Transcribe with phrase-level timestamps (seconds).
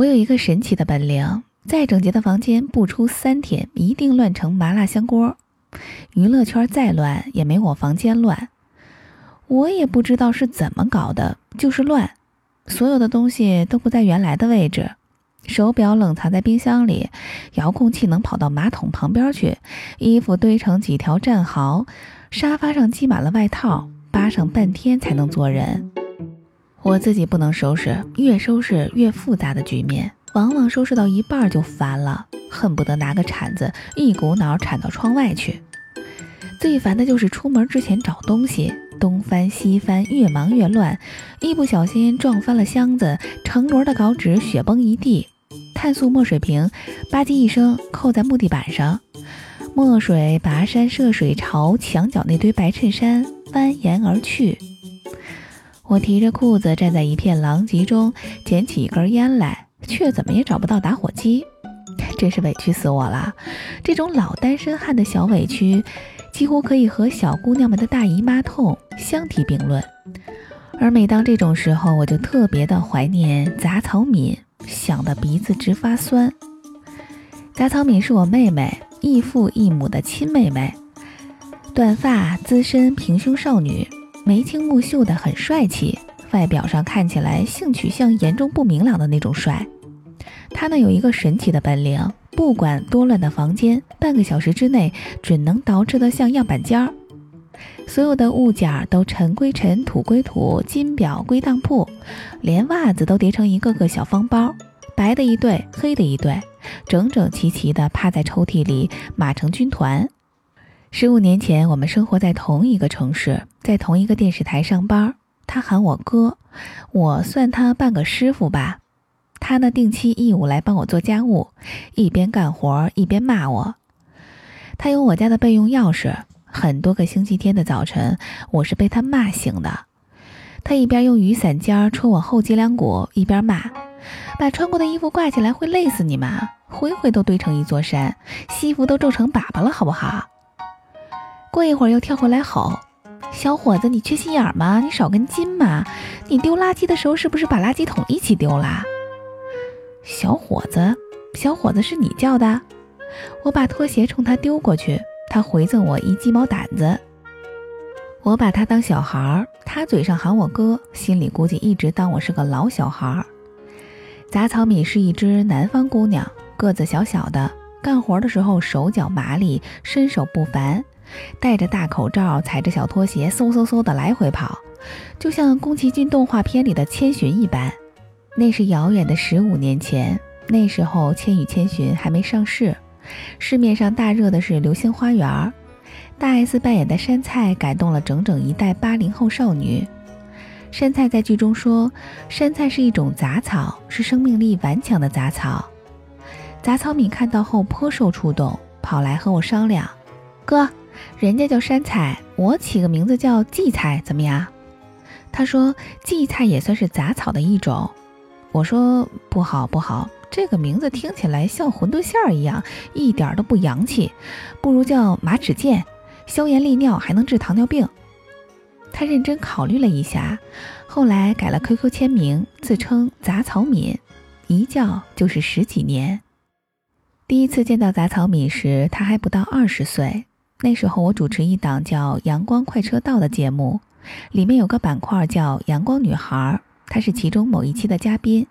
[0.00, 5.36] 我有一个神奇的本领，再整洁的房间不出三天一定乱成麻辣香锅。
[6.14, 8.48] 娱乐圈再乱也没我房间乱。
[9.46, 12.12] 我也不知道是怎么搞的，就是乱，
[12.66, 14.92] 所有的东西都不在原来的位置。
[15.44, 17.10] 手表冷藏在冰箱里，
[17.56, 19.58] 遥控器能跑到马桶旁边去，
[19.98, 21.84] 衣服堆成几条战壕，
[22.30, 25.90] 沙发上积满了外套，扒上半天才能坐人。
[26.82, 35.60] 我自己不能收拾，越收拾越复杂的局面，往往收拾到一半就烦了，恨不得拿个铲子一股脑铲到窗外去。
[36.58, 40.98] 最烦的就是出门之前找东西，东翻西翻，越忙越乱，
[41.40, 45.26] 一不小心撞翻了箱子，成摞的稿纸雪崩一地，
[45.74, 46.70] 碳素墨水瓶
[47.10, 49.00] 吧唧一声扣在木地板上，
[49.74, 54.58] 墨水跋山涉水朝墙角那堆白衬衫蜿蜒而去。
[55.90, 61.44] 我提着裤子站在一片狼藉中，捡起一根烟来，却怎么也找不到打火机，
[62.16, 63.34] 真是委屈死我了。
[63.82, 65.82] 这种老单身汉的小委屈，
[66.32, 69.82] 几乎可以和小姑娘们的大姨妈痛相提并论。
[70.78, 74.38] 而每当这种时候，我就特别的怀念杂草敏，
[74.68, 76.32] 想得鼻子直发酸。
[77.52, 80.72] 杂草敏是我妹妹，异父异母的亲妹妹，
[81.74, 83.88] 短发资深平胸少女。
[84.24, 85.98] 眉清目秀的很帅气，
[86.32, 89.66] 外表上看起来性取向严重不明朗的那种帅。
[90.50, 92.00] 他呢有一个神奇的本领，
[92.32, 96.92] 不管多乱的房间，半个小时之内准能捯饬得像样板间儿。
[97.86, 101.88] 所有的物件都尘归尘，土归土，金表归当铺，
[102.40, 104.54] 连袜子都叠成一个个小方包，
[104.94, 106.40] 白的一对，黑的一对，
[106.86, 110.08] 整整齐齐地趴在抽屉里，码成军团。
[110.92, 115.14] 十五年前，我们生活在同一个城市，在同一个电视台上班。
[115.46, 116.36] 他喊我哥，
[116.90, 118.80] 我算他半个师傅吧。
[119.38, 121.48] 他呢，定期义务来帮我做家务，
[121.94, 123.76] 一边干活一边骂我。
[124.78, 128.18] 他有我家的备用钥匙，很多个星期天的早晨，
[128.50, 129.86] 我是被他骂醒的。
[130.64, 133.70] 他一边用雨伞尖儿戳我后脊梁骨，一边骂
[134.40, 136.50] ：“把穿过的衣服挂起来会累死你吗？
[136.66, 138.16] 灰灰都堆成一座山，
[138.50, 140.26] 西服都皱成粑粑了，好不好？”
[141.52, 142.78] 过一会儿又跳回来吼
[143.32, 144.80] ：“小伙子，你缺心眼吗？
[144.80, 145.84] 你少根筋吗？
[146.28, 148.84] 你丢垃圾的时候是不是把垃圾桶一起丢啦？”
[150.02, 150.94] 小伙子，
[151.34, 152.60] 小伙子是你叫的？
[153.44, 156.98] 我把拖鞋冲他丢过去，他回赠我一鸡毛掸子。
[158.22, 163.26] 我把他当小孩儿，他嘴上喊我哥，心里估计一直当我是个老小孩儿。
[164.30, 167.50] 杂草米是一只南方姑娘，个子小小的，
[167.82, 170.84] 干活的时候手脚麻利，身手不凡。
[171.38, 174.58] 戴着大口罩，踩着小拖鞋，嗖嗖嗖的来回跑，
[175.18, 177.72] 就像宫崎骏动画片里的千寻一般。
[178.36, 180.18] 那是遥远的十五年前，
[180.48, 182.76] 那时候《千与千寻》还没上市，
[183.38, 185.28] 市面上大热的是《流星花园》。
[186.18, 189.86] 大 S 扮演的杉菜感动了整整一代八零后少女。
[190.70, 191.90] 杉菜在剧中说
[192.28, 195.64] ：“杉菜是一种杂草，是生命力顽强的杂草。”
[196.62, 199.88] 杂草米看到后颇受触动，跑来和我商量
[200.44, 200.68] ：“哥。”
[201.18, 204.46] 人家叫山菜，我起个名字叫荠菜，怎么样？
[205.32, 205.74] 他说
[206.04, 207.90] 荠菜也算是杂草的一种。
[208.52, 212.62] 我说不好不好，这个名字听起来像馄饨馅儿一样，
[212.94, 214.10] 一点都不洋气，
[214.60, 215.84] 不如叫马齿苋，
[216.26, 217.88] 消炎利尿，还能治糖尿病。
[218.92, 220.36] 他认真考虑了一下，
[220.88, 223.96] 后来改了 QQ 签名，自称杂草敏，
[224.48, 226.20] 一叫就是十几年。
[227.28, 230.24] 第一次见到杂草敏时，他还不到二十岁。
[230.62, 233.80] 那时候我主持一档叫《阳光快车道》的节目，
[234.30, 238.46] 里面有个板块叫“阳光女孩”，她是其中某一期的嘉宾。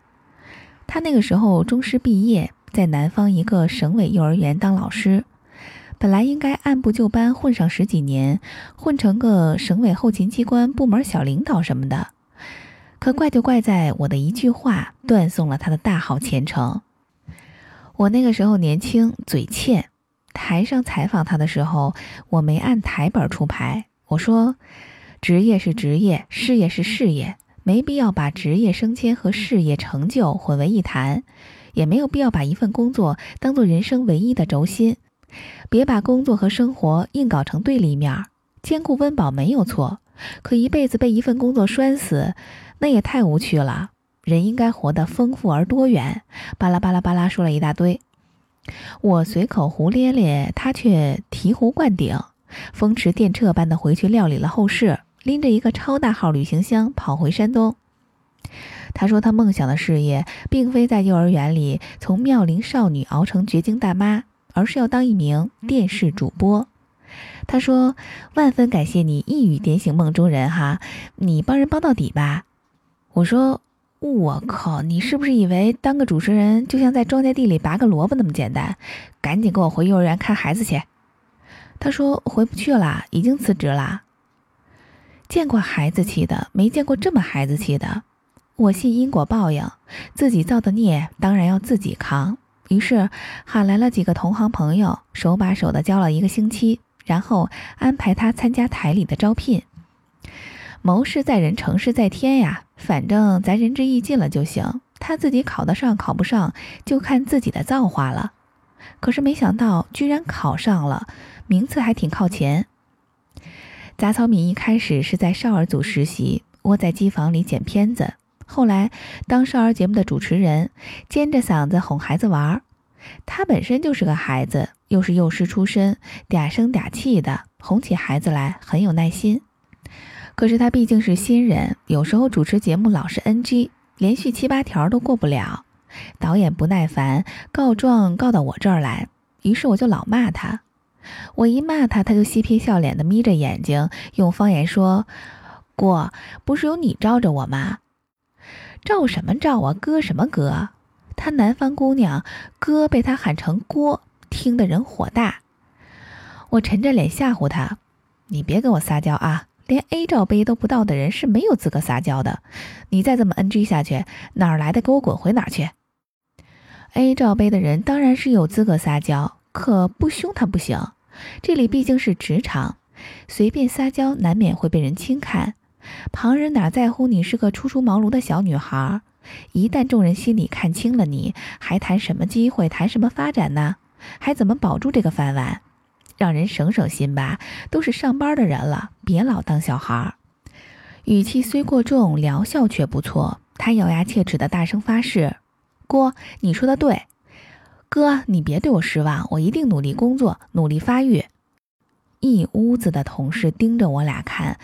[0.88, 5.24] 她那个时候中师毕业，在南方一个省委幼儿园当老师，
[6.00, 8.40] 本来应该按部就班混上十几年，
[8.75, 12.08] 混成个省委后勤机关部门小领导什么的。
[12.98, 16.81] 可怪就怪在我的一句话，断送了她的大好前程。
[17.98, 19.89] 我那个时候年轻，嘴欠。
[20.34, 21.94] 台上采访他的时候，
[22.30, 23.86] 我没按台本出牌。
[24.08, 24.56] 我说
[25.22, 31.24] ：“职业是职业，事业是事业，没必要把职业升迁和事业成就混为一谈，
[31.74, 34.98] 也没有必要把一份工作当做人生唯一的轴心。
[35.70, 38.26] 别把工作和生活硬搞成对立面，
[38.64, 40.00] 兼顾温饱没有错，
[40.42, 42.34] 可一辈子被一份工作拴死，
[42.80, 43.92] 那也太无趣了。
[44.24, 46.24] 人应该活得丰富而多元。”
[46.58, 48.00] 巴拉巴拉巴拉说了一大堆。
[49.01, 52.19] 我随口胡咧咧，他却醍醐灌顶，
[52.74, 57.75] 风驰电掣般的回去料理了后事，拎着一个超大号旅行箱跑回山东。
[58.94, 64.24] 他说他梦想的事业并非在幼儿园里从妙龄少女熬成绝经大妈，
[64.54, 66.68] 而是要当一名电视主播。
[67.48, 67.95] 他说
[68.36, 70.80] ：“万分感谢你一语点醒梦中人哈，
[71.16, 72.44] 你帮人帮到底吧。”
[73.13, 73.62] 我说
[74.00, 78.78] ：“我靠，你是不是以为当个主持人就像在庄稼地里拔个萝卜那么简单？
[79.19, 80.81] 赶紧给我回幼儿园看孩子去。”
[81.80, 84.04] 他说：“回不去了，已经辞职了。”
[85.28, 88.04] 见过孩子气的，没见过这么孩子气的。
[88.56, 89.69] 我信因果报应，
[90.13, 92.38] 自己造的孽当然要自己扛。
[92.69, 93.10] 于是
[93.45, 99.63] 喊来了几个同行朋友，手把手的教了一个星期，然后安排他参加台里的招聘。
[100.81, 104.81] 谋事在人，成事在天呀，反正咱仁至义尽了就行。
[105.00, 106.54] 他自己考得上考不上，
[106.86, 108.34] 就看自己的造化了。
[109.00, 111.08] 可是没想到，居然考上了，
[111.48, 112.66] 名次还挺靠前。
[113.98, 118.14] 杂草敏一开始是在少儿组实习，窝在机房里剪片子。
[118.46, 118.90] 后来
[119.28, 120.70] 当少儿节目的主持人，
[121.10, 122.62] 尖着嗓子哄孩子玩儿。
[123.26, 125.98] 他本身就是个孩子，又是幼师出身，
[126.30, 129.42] 嗲声嗲气的，哄起孩子来很有耐心。
[130.39, 135.65] 可是他毕竟是新人，有时候主持节目老是 NG，连续七八条都过不了。
[136.18, 139.09] 导演不耐烦，告状告到我这儿来，
[139.41, 140.62] 于是我就老骂他。
[141.36, 145.06] 我一骂他，他就嬉皮笑脸的眯着眼睛，用方言说
[145.75, 146.13] ：“锅
[146.45, 147.80] 不是有你罩着我吗？
[148.85, 149.74] 罩什么罩啊？
[149.74, 150.69] 哥什么哥？
[151.18, 152.24] 他南方姑娘，
[152.59, 155.42] 哥被他喊成锅，听得人火大。
[156.51, 157.77] 我沉着脸吓唬他：
[158.27, 159.47] 你别跟我撒娇啊！
[159.69, 162.42] 连 A 罩杯都不到的人是没有资格撒娇的。
[162.89, 165.69] 你再这么 NG 下去，哪儿来的给我滚回哪儿去
[166.94, 170.80] ！A 罩杯的人当然是有资格撒娇。”可不凶他不行，
[171.42, 172.77] 这里毕竟是职场，
[173.27, 175.56] 随便撒娇难免会被人轻看。
[176.12, 179.01] 旁人哪在乎你是个初出茅庐的小女孩？
[179.51, 183.77] 一旦众人心里看清了你，还谈什么机会，谈什么发展呢？
[184.19, 185.62] 还怎么保住这个饭碗？
[186.19, 187.39] 让人省省心吧，
[187.71, 190.13] 都是上班的人了，别老当小孩儿。
[191.06, 193.39] 语气虽过重，疗效却不错。
[193.56, 195.38] 他咬牙切齿地大声发誓
[195.88, 197.04] ：“郭，你说的对。”
[197.88, 201.25] 哥，你别对我失望，我一定努力工作，努力发育。
[202.19, 204.60] 一屋子的同事盯着我俩看，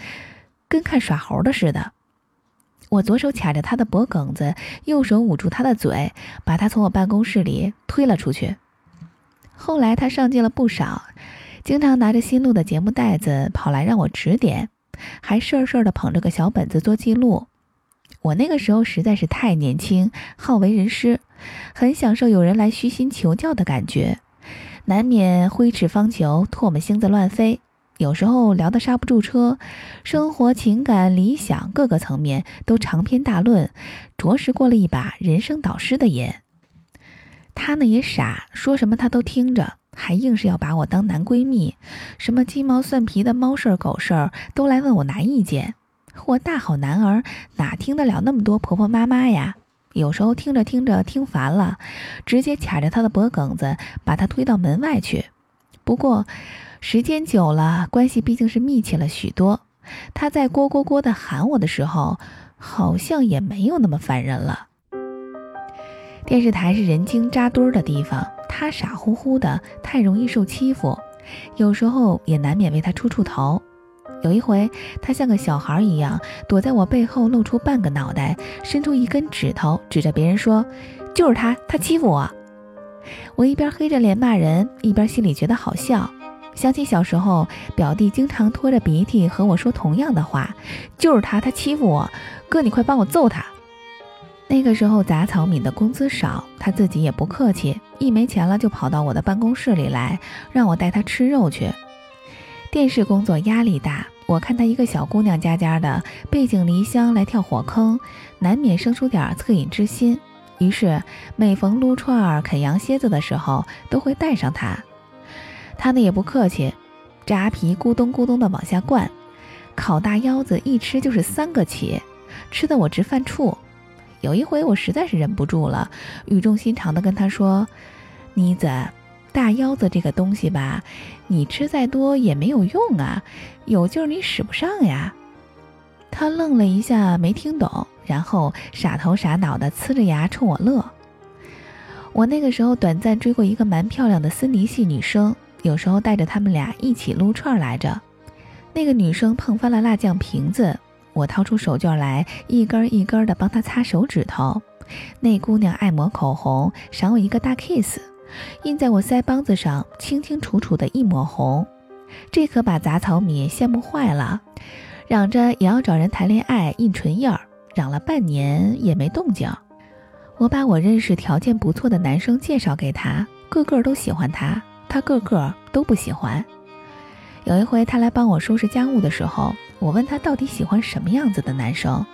[0.68, 1.94] 跟看耍猴的似的。
[2.90, 4.54] 我左手卡着他的脖梗子，
[4.84, 6.14] 右手捂住他的嘴，
[6.44, 8.58] 把他从我办公室里推了出去。
[9.56, 11.02] 后来他上进了不少，
[11.66, 14.70] 经常拿着新录的节目带子跑来让我指点，
[15.20, 17.48] 还事儿事儿的捧着个小本子做记录。
[18.22, 21.20] 我那个时候实在是太年轻，好为人师。
[21.74, 24.20] 很享受有人来虚心求教的感觉，
[24.86, 27.60] 难免挥斥方遒，唾沫星子乱飞。
[27.98, 29.58] 有时候聊得刹不住车，
[30.04, 33.72] 生活、情感、理想各个层面都长篇大论，
[34.18, 36.32] 着实过了一把人生导师的瘾。
[37.56, 41.76] 他呢也傻，说什么他都听着，还硬是要把我当男闺蜜，
[42.20, 45.74] 什么鸡毛蒜皮的猫事儿、狗事儿都来问我拿意见。
[46.26, 47.24] 我大好男儿
[47.56, 49.56] 哪听得了那么多婆婆妈妈呀？
[49.94, 51.78] 有时候听着听着听烦了，
[52.26, 55.26] 直接卡着他的脖梗子，把他推到门外去。
[55.86, 56.26] 不过
[56.82, 59.62] 时间久了，关系毕竟是密切了许多。
[60.14, 62.20] 他在锅锅锅的喊我的时候，
[62.58, 64.68] 好像也没有那么烦人了。
[66.26, 70.98] 电视台是人精扎堆儿的地方，他傻乎乎的，太容易受欺负，
[71.56, 73.62] 有时候也难免为他出出头。
[74.24, 74.68] 有一回，
[75.04, 76.20] 他像个小孩一样
[76.50, 80.66] 躲在我背后，露出半个脑袋，伸出一根指头，指着别人说
[81.14, 82.28] ：“就是他，他欺负我。”
[83.36, 86.10] 我一边黑着脸骂人，一边心里觉得好笑。
[86.56, 90.56] 想起小时候，表弟经常拖着鼻涕和我说同样的话
[90.98, 92.10] ：“就是他，他欺负我。”
[92.50, 93.46] 哥，你快帮我揍他。
[94.48, 100.20] 那个时候，杂草敏的工资少，他自己也不客气，一没钱了就跑到我的办公室里来，
[100.52, 101.70] 让我带他吃肉去。
[102.72, 108.00] 电视工作压力大，我看她一个小姑娘家家的，背井离乡来跳火坑，
[108.38, 110.20] 难免生出点恻隐之心。
[110.60, 111.02] 于是
[111.36, 114.78] 每逢撸串儿、啃羊蝎子的时候，都会带上她。
[115.78, 116.74] 她呢也不客气，
[117.26, 119.10] 扎皮咕咚咕咚的往下灌，
[119.76, 122.00] 烤大腰子一吃就是三个起，
[122.52, 123.58] 吃得我直犯怵。
[124.22, 125.90] 有一回我实在是忍不住了，
[126.26, 127.68] 语重心长地跟她说
[128.34, 128.70] ：“妮子。”
[129.36, 130.82] 大腰子这个东西吧，
[131.28, 133.22] 你吃再多也没有用啊，
[133.66, 135.14] 有劲儿你使不上呀。
[136.10, 140.90] 他愣了一下，没听懂，然后傻头傻脑的呲着牙冲我乐。
[142.14, 148.00] 我那个时候短暂追过一个蛮漂亮的森尼系女生，有时候带着他们俩一起撸串来着。
[148.72, 150.80] 那个女生碰翻了辣酱瓶子，
[151.16, 154.62] 我掏出手绢来，一根一根的帮她擦手指头。
[155.20, 157.98] 那姑娘爱抹口红，赏我一个大 kiss，
[158.64, 161.66] 印在我腮帮子上，清清楚楚的一抹红。
[162.32, 164.42] 这可把杂草米羡慕坏了，
[165.08, 167.40] 嚷着也要找人谈恋爱印唇印儿，
[167.74, 169.50] 嚷了半年也没动静。
[170.38, 176.44] 我把我认识条件不错的男生介绍给他，个个都喜欢他，他个个都不喜欢。
[177.46, 182.06] 有一回他来帮我收拾家务的时候，我问他到底喜欢什么样子的男生，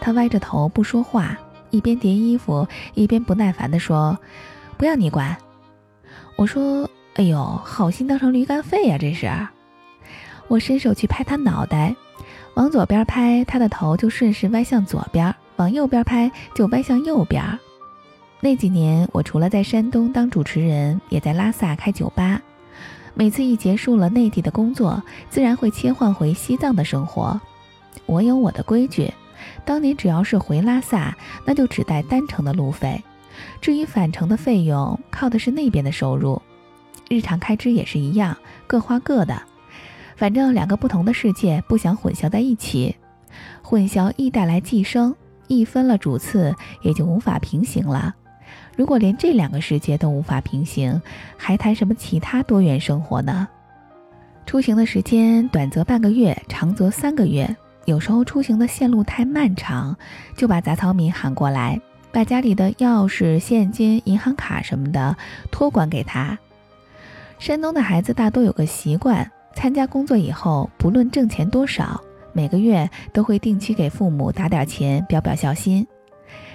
[0.00, 1.38] 他歪着头不说话，
[1.70, 4.18] 一边叠衣服一边不耐烦地说
[4.76, 5.36] ：“不要你管。”
[6.36, 9.30] 我说：“哎呦，好心当成驴肝肺呀，这是！”
[10.48, 11.94] 我伸手去拍他脑袋，
[12.54, 15.34] 往左边拍，他的头就顺势歪向左边。
[15.56, 17.42] 往右边拍就歪向右边。
[18.40, 22.40] 那几年，我除了在山东当主持人，也在拉萨开酒吧。
[23.18, 27.40] 每次一结束了内地的工作，自然会切换回西藏的生活。
[28.06, 29.12] 我有我的规矩，
[29.64, 33.02] 当年只要是回拉萨，那就只带单程的路费，
[33.60, 36.40] 至于返程的费用，靠的是那边的收入。
[37.08, 38.36] 日常开支也是一样，
[38.68, 39.42] 各花各的。
[40.14, 42.94] 反正两个不同的世界，不想混淆在一起，
[43.62, 45.12] 混淆易带来寄生。
[45.48, 48.14] 一分了主次，也就无法平行了。
[48.76, 51.00] 如果连这两个世界都无法平行，
[51.36, 53.48] 还谈什么其他多元生活呢？
[54.46, 57.56] 出行的时间短则半个月，长则三个月。
[57.84, 59.96] 有时候出行的线路太漫长，
[60.36, 61.80] 就把杂草米喊过来，
[62.12, 65.16] 把家里的钥匙、现金、银行卡什么的
[65.50, 66.38] 托管给他。
[67.38, 72.00] 山东的孩子大多有个习惯，参加工作以后，不论挣钱多少。
[72.32, 75.86] 每个月都会定期给父母打点钱，表表孝心。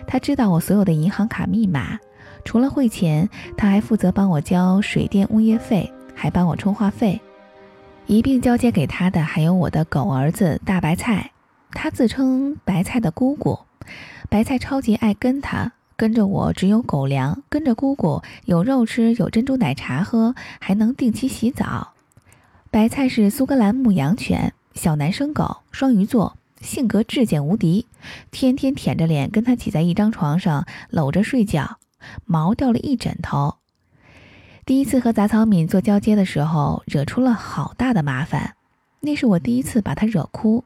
[0.07, 1.99] 他知道我所有的银行卡密码，
[2.45, 7.19] 除了汇钱，他还负责帮我交水电物业费，还帮我充话费。
[8.05, 11.31] 一并交接给他的还有我的狗儿子大白菜，
[11.71, 13.57] 他自称白菜的姑姑。
[14.29, 21.93] 白菜超级爱跟他，跟着我只有狗粮，跟着姑姑有肉吃，有珍珠奶茶喝，还能定期洗澡。
[22.69, 24.53] 白菜是苏格兰牧羊犬。
[24.73, 27.85] 小男生狗，双鱼座，性格至简无敌，
[28.31, 31.77] 天天舔着脸跟他挤在一张床上搂着睡觉，
[32.25, 33.57] 毛掉了一枕头。
[34.65, 38.55] 第一次和杂草敏做交接的时候，惹出了好大的麻烦，
[39.01, 40.63] 那是我第一次把他惹哭。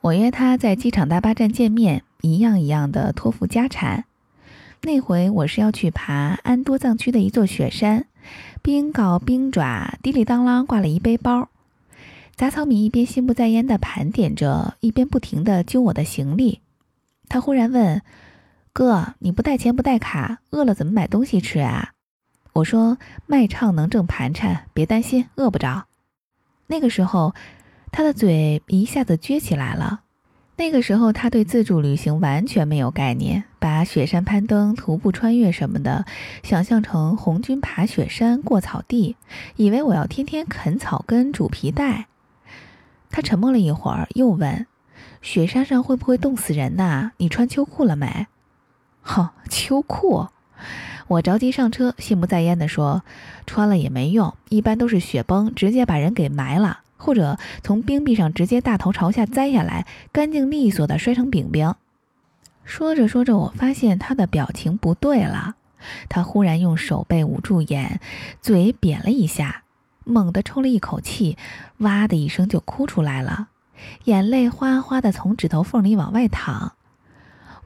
[0.00, 4.04] 我约他在机场大巴站见面，一样一样的托付家产。
[4.82, 6.12] 那回我是要去爬
[6.42, 8.06] 安多藏区的一座雪山，
[8.60, 11.48] 冰镐冰爪，滴里当啷挂了一背包。
[12.34, 16.60] 杂草米一边心不在焉地盘点着，一边不停地揪我的行李。
[17.28, 18.02] 他忽然问
[18.72, 21.92] ：“哥，你不带钱不带卡，饿了怎么买东西吃啊？”
[22.54, 25.86] 我说：“卖唱能挣盘缠，别担心，饿不着。”
[26.66, 27.34] 那个时候，
[27.90, 30.00] 他的嘴一下子撅起来了。
[30.56, 36.04] 那个时候，他对自助旅行完全没有概念，把雪山攀登、徒步穿越什么的
[36.42, 39.16] 想象成红军爬雪山、过草地，
[39.56, 42.08] 以为我要天天啃草根、煮皮带。
[43.12, 44.66] 他沉默了一会儿，又问
[45.22, 47.12] ：“雪山上会不会冻死人呐？
[47.18, 48.26] 你穿秋裤了没
[49.02, 50.26] ？”“哼，秋裤！”
[51.08, 53.02] 我着急上车，心不在焉地说
[53.46, 61.74] ：“穿了也没用，一般都是雪崩，直接把人给埋了，或者从冰壁上直接大头朝下栽下来，干净利索的摔成饼饼。”
[62.64, 65.56] 说着说着，我发现他的表情不对了，
[66.08, 68.00] 他忽然用手背捂住眼，
[68.40, 69.64] 嘴扁了一下。
[70.04, 71.36] 猛地抽了一口气，
[71.78, 73.48] 哇的一声就哭出来了，
[74.04, 76.74] 眼泪哗哗的从指头缝里往外淌。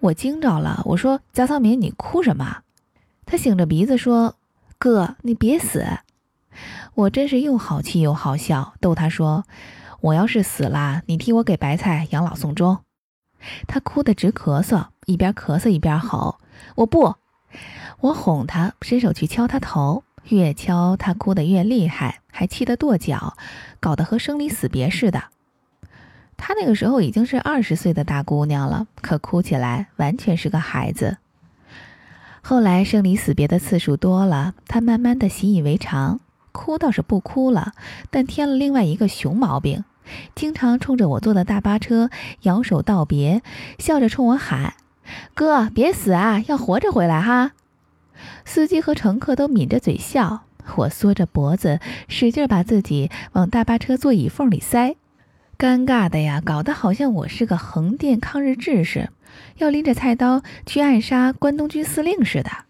[0.01, 2.59] 我惊着了，我说：“贾草民，你哭什么？”
[3.25, 4.37] 他醒着鼻子说
[4.79, 5.85] ：“哥，你别死。”
[6.95, 9.45] 我真是又好气又好笑，逗他说
[10.01, 12.79] ：“我要是死了，你替我给白菜养老送终。”
[13.69, 16.39] 他哭得直咳嗽，一边咳嗽一边吼
[16.77, 17.15] ：“我不！”
[18.01, 20.05] 我哄他，伸手去敲他头。
[20.29, 23.37] 越敲他哭得越厉害，还气得跺脚，
[23.81, 25.25] 搞得和生离死别似的。
[26.37, 31.19] 她那个时候已经是二十岁的大姑娘了，可哭起来完全是个孩子。
[32.43, 36.21] 后来生离死别的次数多了，她慢慢的习以为常，
[36.53, 37.73] 哭倒是不哭了，
[38.11, 39.85] 但添了另外一个熊毛病，
[40.35, 42.11] 经常冲着我坐的大巴车
[42.43, 43.43] 摇手道别，
[43.79, 44.75] 笑着冲我喊
[45.35, 47.53] ：“哥，别死啊，要活着回来哈。”
[48.45, 50.43] 司机和乘客都抿着嘴笑，
[50.77, 54.97] 我缩着脖子，使劲把自己往大巴车座椅缝里塞，
[55.59, 59.09] 尴尬的呀，搞得好像我是个横店抗日志士，
[59.59, 62.66] 要拎着菜刀去暗杀关东军司令似的。